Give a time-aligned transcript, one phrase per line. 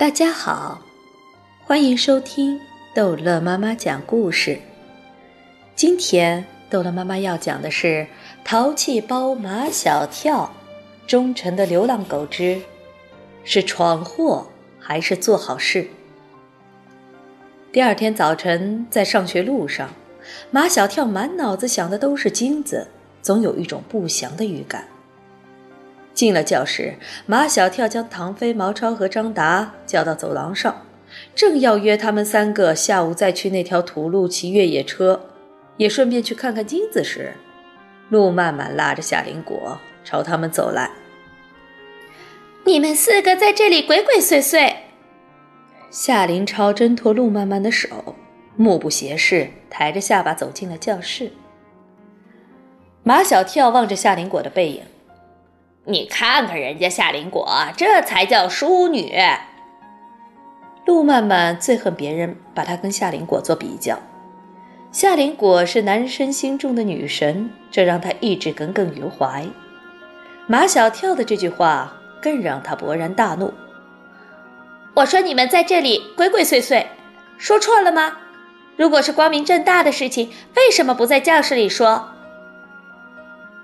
[0.00, 0.80] 大家好，
[1.62, 2.58] 欢迎收听
[2.94, 4.58] 逗乐妈妈讲故事。
[5.76, 7.86] 今天逗乐妈妈要讲的是
[8.42, 10.54] 《淘气包马小跳》，
[11.06, 12.62] 忠诚的流浪狗之
[13.44, 14.46] 是闯祸
[14.78, 15.88] 还是做好事？
[17.70, 19.90] 第二天早晨，在上学路上，
[20.50, 22.88] 马小跳满脑子想的都是金子，
[23.20, 24.86] 总有一种不祥的预感。
[26.12, 26.94] 进了教室，
[27.26, 30.84] 马小跳将唐飞、毛超和张达叫到走廊上，
[31.34, 35.28] 正要约他们三个下午再去那条土路骑越野车，
[35.76, 37.32] 也顺便去看看金子时，
[38.10, 40.90] 陆曼曼拉着夏林果朝他们走来。
[42.64, 44.74] 你们四个在这里鬼鬼祟祟。
[45.90, 48.14] 夏林超挣脱陆曼曼的手，
[48.56, 51.32] 目不斜视，抬着下巴走进了教室。
[53.02, 54.82] 马小跳望着夏林果的背影。
[55.84, 59.14] 你看看人家夏林果，这才叫淑女。
[60.84, 63.98] 陆曼曼最恨别人把她跟夏林果做比较。
[64.92, 69.46] 夏林果是男生心中的女神，这让她一直耿耿于怀。
[70.46, 73.54] 马小跳的这句话更让她勃然大怒。
[74.94, 76.84] 我说你们在这里鬼鬼祟祟，
[77.38, 78.18] 说错了吗？
[78.76, 82.10] 如果是光明正大的事情，为什么不在教室里说？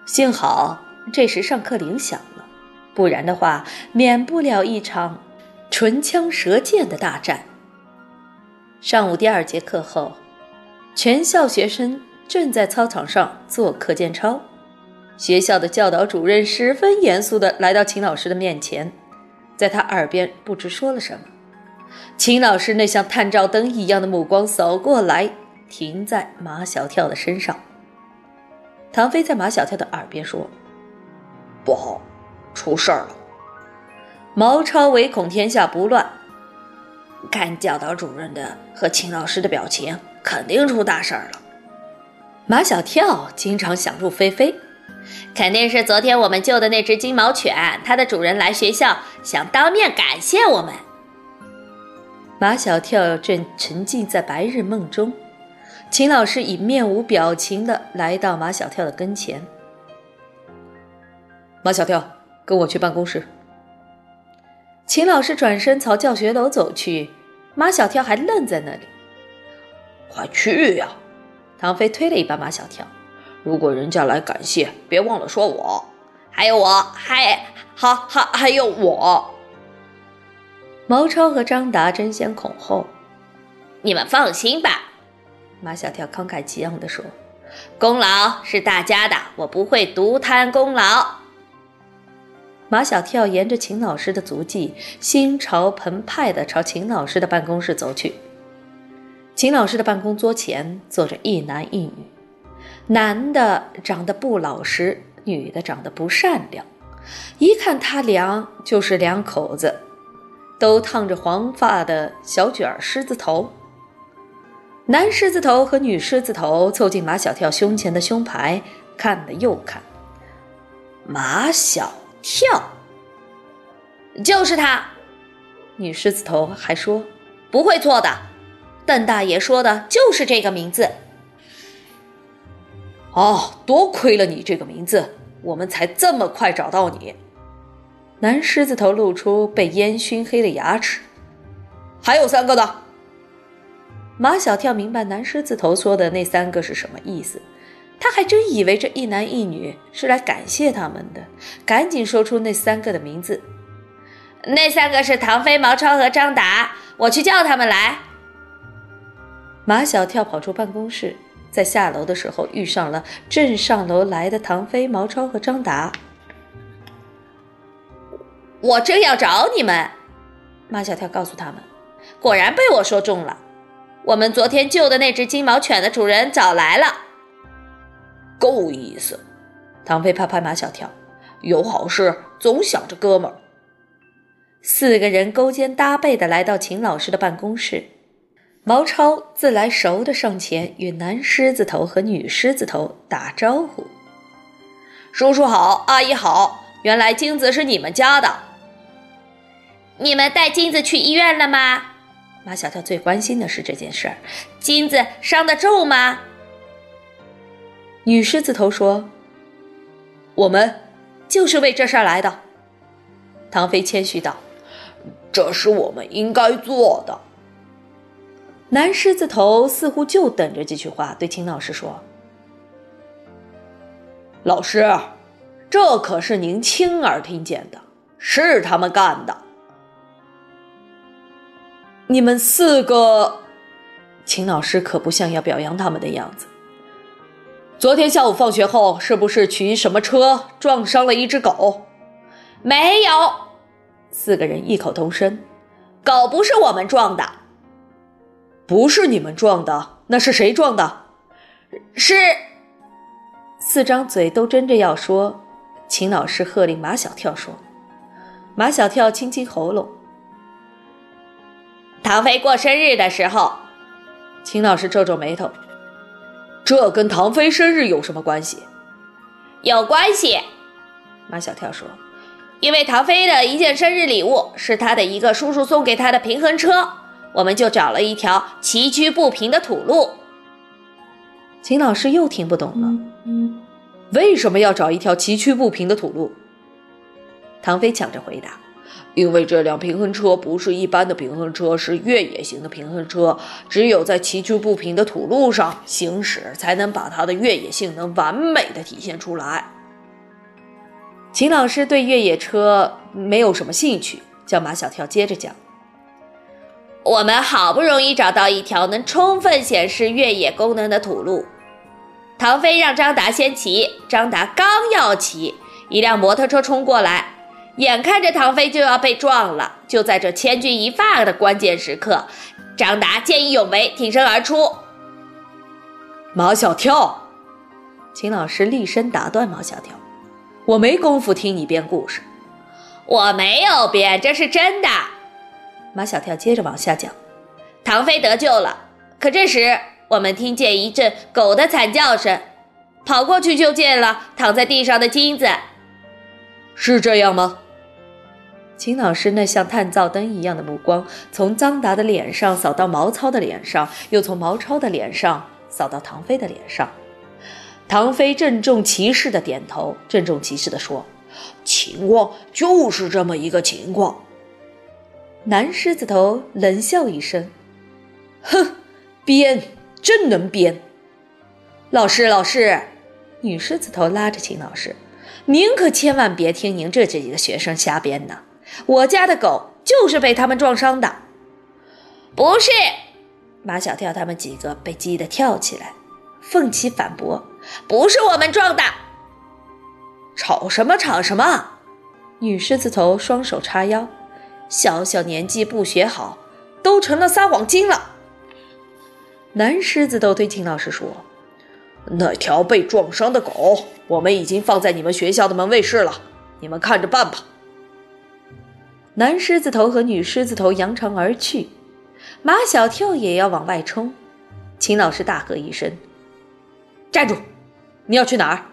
[0.06, 0.86] 幸好。
[1.12, 2.45] 这时上课铃响了，
[2.95, 5.23] 不然的话，免不了一场
[5.71, 7.45] 唇枪舌剑的大战。
[8.81, 10.12] 上午第二节课后，
[10.95, 14.41] 全校学生正在操场上做课间操。
[15.17, 18.93] 学校的教导主任十分严肃地来到秦老师的面前，
[19.57, 21.21] 在他耳边不知说了什么。
[22.19, 25.31] 秦老师那像探照灯一样的目光扫过来，
[25.71, 27.59] 停在马小跳的身上。
[28.93, 30.51] 唐飞在马小跳的耳边说。
[31.67, 32.00] 不好，
[32.55, 33.09] 出事儿了！
[34.34, 36.09] 毛超唯恐天下不乱，
[37.31, 41.41] 看教导主任的和秦老师的表情，肯定出大事儿了。
[42.47, 44.54] 马小跳经常想入非非，
[45.34, 50.72] 肯定是昨天我们救的那只金毛犬，它的主人来学校想当面感谢我们。
[52.38, 55.12] 马小跳正沉浸在白日梦中，
[55.91, 59.43] 秦老师已面无表情的来到马小跳的跟前。
[61.66, 62.12] 马小跳，
[62.44, 63.27] 跟我去办公室。
[64.87, 67.10] 秦老师转身朝教学楼走去，
[67.56, 68.87] 马小跳还愣在那里。
[70.09, 70.91] 快去呀！
[71.59, 72.87] 唐飞推了一把马小跳。
[73.43, 75.84] 如果人家来感谢，别忘了说我，
[76.31, 77.44] 还有我，还
[77.75, 79.34] 好好还有我。
[80.87, 82.87] 毛超和张达争先恐后。
[83.83, 84.83] 你们放心吧，
[85.60, 87.04] 马小跳慷慨激昂地说
[87.77, 91.04] ：“功劳是大家的，我不会独贪功劳。”
[92.69, 98.15] 马小跳沿着秦老师的足迹，心潮澎湃地朝秦老师的办公室走去。
[99.37, 101.93] 秦老师的办公桌前坐着一男一女，
[102.88, 106.66] 男的长得不老实，女的长得不善良，
[107.38, 109.78] 一看他俩就是两口子，
[110.59, 113.53] 都烫着黄发的小卷狮子头。
[114.87, 118.62] 男狮子头和女狮子头凑近马小跳胸前的胸牌，
[118.97, 119.81] 看了又看，
[121.06, 121.93] 马小。
[122.28, 122.72] 跳，
[124.25, 124.84] 就是他。
[125.76, 127.04] 女狮子头还说
[127.53, 128.10] 不会错的，
[128.84, 130.91] 邓大爷说的就是这个名字。
[133.12, 137.15] 哦，多亏了你这个名字，我们才这么快找到你。
[138.19, 141.03] 男狮子头露出被烟熏黑的牙齿。
[142.03, 142.82] 还有三个呢。
[144.19, 147.41] 马小跳明白男狮子头说的那三个是什么意思。
[147.99, 151.25] 他还真以为这一男一女是来感谢他们的，
[151.65, 153.43] 赶紧说出那三个的名字。
[154.45, 157.99] 那三个是唐飞、毛超和张达，我去叫他们来。
[159.65, 161.17] 马小跳跑出办公室，
[161.51, 165.91] 在下楼的时候遇上了正上楼来的唐飞、毛超和张达。
[168.61, 169.91] 我正要找你们，
[170.69, 171.57] 马小跳告诉他们，
[172.21, 173.37] 果然被我说中了。
[174.04, 177.05] 我们昨天救的那只金毛犬的主人早来了。
[178.38, 179.18] 够意思，
[179.84, 180.91] 唐飞拍拍马小跳，
[181.42, 183.36] 有好事总想着哥们儿。
[184.62, 187.84] 四个人勾肩搭背的来到秦老师的办公室，
[188.65, 193.86] 毛超自来熟的上前与男狮子头和女狮子头打招呼
[195.12, 198.28] ：“叔叔好，阿姨好，原来金子是你们家的。
[199.98, 201.82] 你们带金子去医院了吗？”
[202.44, 204.16] 马小跳最关心的是这件事儿，
[204.59, 206.18] 金子伤得重吗？
[208.08, 209.08] 女狮子头说
[210.36, 210.76] ：“我们
[211.26, 212.38] 就是为这事儿来的。”
[213.50, 214.36] 唐飞谦虚道
[215.32, 217.18] ：“这是我们应该做的。
[218.68, 222.00] 男狮子头似乎就等着这句话，对秦老师说
[224.44, 224.88] ：“老师，
[225.68, 227.80] 这可是您亲耳听见的，
[228.18, 229.36] 是他们干的。
[232.06, 233.41] 你们四个，
[234.24, 236.47] 秦老师可不像要表扬他们的样子。
[237.78, 241.83] 昨天下午放学后，是不是骑什么车撞伤了一只狗？
[242.63, 243.11] 没有。
[244.11, 245.39] 四个人异口同声：
[246.03, 247.25] 狗不是我们撞的。”
[248.67, 251.03] 不是你们撞的，那是谁撞的？
[251.95, 252.15] 是。
[253.59, 255.43] 四张嘴都争着要说。
[255.87, 257.55] 秦老师喝令马小跳说
[258.57, 259.87] ：“马小跳清清喉咙。”
[262.02, 263.52] 唐飞过生日的时候，
[264.43, 265.49] 秦老师皱皱眉头
[266.66, 268.59] ：“这跟唐飞生日有什么关系？”
[269.62, 270.38] 有关系。
[271.28, 271.88] 马小跳说
[272.61, 276.92] ：“因为唐飞的一件生日礼物是他的一个叔叔送给他的平衡车。”
[277.35, 280.09] 我们就找了一条崎岖不平的土路。
[281.61, 282.99] 秦老师又听不懂了，
[284.12, 286.33] 为什么要找一条崎岖不平的土路？
[287.61, 288.59] 唐飞抢着回答
[289.14, 299.71] ：“因为这辆平衡车不是一般的平衡车，是越野型的平衡车，只有在崎岖不平的土路上行驶，才能把它的越野性能完美的体现出来。”
[301.33, 305.54] 秦老师对越野车没有什么兴趣，叫马小跳接着讲。
[307.02, 311.44] 我们好不容易找到一条能充分显示越野功能的土路，
[312.38, 313.88] 唐飞让张达先骑。
[314.09, 315.54] 张达刚要骑，
[315.88, 317.36] 一辆摩托车冲过来，
[317.76, 319.76] 眼看着唐飞就要被撞了。
[319.87, 322.26] 就在这千钧一发的关键时刻，
[322.76, 324.75] 张达见义勇为，挺身而出。
[326.35, 327.28] 马小跳，
[328.14, 329.95] 秦老师厉声打断马小跳
[330.67, 332.21] ：“我没工夫听你编故事，
[333.07, 334.88] 我没有编，这是真的。”
[335.95, 337.11] 马小跳接着往下讲
[337.85, 338.76] ：“唐飞得救了，
[339.21, 339.78] 可这时
[340.09, 342.40] 我们听见一阵狗的惨叫声，
[343.07, 345.49] 跑过去就见了躺在地上的金子。
[346.75, 347.59] 是这样吗？”
[348.76, 356.90] 秦老师那像探照灯一样的目光从张达的脸上扫到毛超的脸上，又从毛超的脸上扫到唐飞的脸上。
[357.88, 361.07] 唐飞郑重其事的点头，郑重其事的说
[361.64, 364.23] ：“情况就是这么一个情况。”
[365.45, 367.49] 男狮子头冷笑一声
[368.43, 368.75] ：“哼，
[369.25, 369.62] 编，
[370.02, 370.83] 真能编。”
[371.90, 372.83] 老师，老师，
[373.40, 374.97] 女狮子头拉着秦老师
[375.47, 378.40] ：“您可千万别听您这几个学生瞎编呢！
[378.87, 381.16] 我家的狗就是被他们撞伤的。”
[382.37, 382.71] 不是，
[383.62, 385.92] 马小跳他们几个被激得跳起来，
[386.40, 387.47] 奋起反驳
[387.88, 388.83] ：“不是我们撞的！”
[390.37, 391.71] 吵什么吵什么？
[392.40, 394.07] 女狮子头双手叉腰。
[394.68, 396.37] 小小年纪不学好，
[396.83, 398.11] 都成了撒谎精了。
[399.52, 401.25] 男狮子都对秦老师说
[402.18, 406.21] ：“那条被撞伤的狗，我们已经放在你们学校的门卫室了，
[406.61, 407.38] 你们看着办吧。”
[409.18, 411.71] 男狮子头和女狮子头扬长而去，
[412.42, 414.12] 马小跳也要往外冲。
[414.78, 415.90] 秦老师大喝一声
[417.11, 417.35] ：“站住！
[418.04, 418.66] 你要去哪儿？”“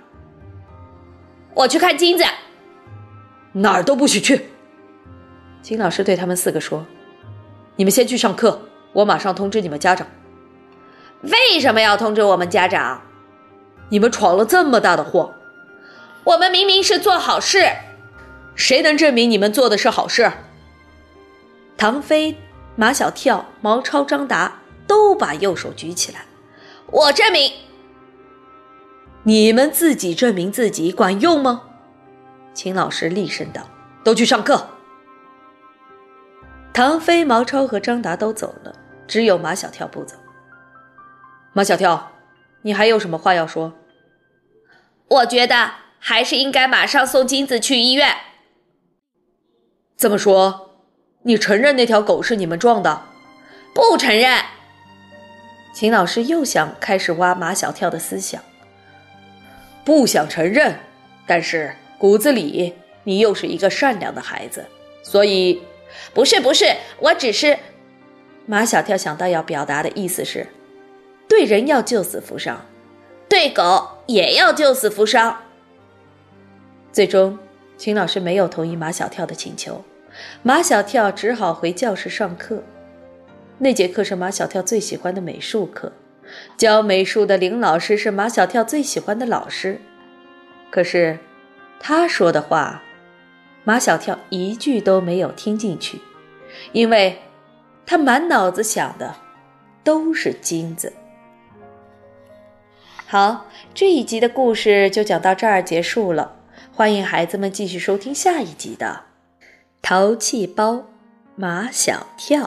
[1.56, 2.26] 我去看金子。
[3.54, 4.50] ”“哪儿都不许去！”
[5.64, 6.86] 秦老师对他们四个说
[7.78, 10.06] ：“你们先去上课，我马上通知你们家长。
[11.24, 13.02] ”“为什么要通知我们家长
[13.88, 15.34] ？”“你们闯了这么大的祸，
[16.26, 17.66] 我们明明是做好事，
[18.56, 20.32] 谁能证明你们做的是好事？”
[21.78, 22.38] 唐飞、
[22.76, 26.26] 马小跳、毛超、张达都把右手举起来
[26.88, 27.52] ：“我证明。
[29.24, 31.64] ”“你们自己证明自己管用吗？”
[32.54, 33.68] 秦老师厉声道
[34.04, 34.68] ：“都去上课。”
[36.74, 38.74] 唐飞、毛超和张达都走了，
[39.08, 40.16] 只有马小跳不走。
[41.54, 42.12] 马小跳，
[42.64, 43.74] 你还有什么话要说？
[45.08, 48.16] 我觉得还是应该马上送金子去医院。
[50.04, 50.72] 这么说，
[51.22, 53.04] 你承认那条狗是你们撞的？
[53.74, 54.38] 不承认。
[55.74, 58.44] 秦老师又想开始挖马小跳的思想，
[59.86, 60.78] 不想承认，
[61.26, 62.74] 但是骨子里
[63.06, 64.66] 你又是一个善良的孩子，
[65.04, 65.62] 所以。
[66.14, 66.66] 不是不是，
[67.00, 67.58] 我只是。
[68.46, 70.48] 马小跳想到要表达的意思是，
[71.30, 72.66] 对人要救死扶伤，
[73.30, 75.44] 对狗也要救死扶伤。
[76.92, 77.40] 最终，
[77.78, 79.82] 秦老师没有同意马小跳的请求，
[80.42, 82.64] 马小跳只好回教室上课。
[83.60, 85.92] 那节课是马小跳最喜欢的美术课，
[86.58, 89.80] 教美术的林老师是马小跳最喜欢的老师。
[90.72, 91.20] 可是，
[91.80, 92.82] 他说的话。
[93.66, 96.02] 马小跳一句都没有听进去，
[96.74, 97.18] 因为
[97.86, 99.16] 他满脑子想的
[99.86, 100.92] 都是金子。
[103.08, 106.36] 好，这一集的故事就讲到这儿结束了。
[106.74, 109.04] 欢迎孩子们继续收听下一集的
[109.84, 110.86] 《淘气包
[111.36, 112.44] 马小跳》。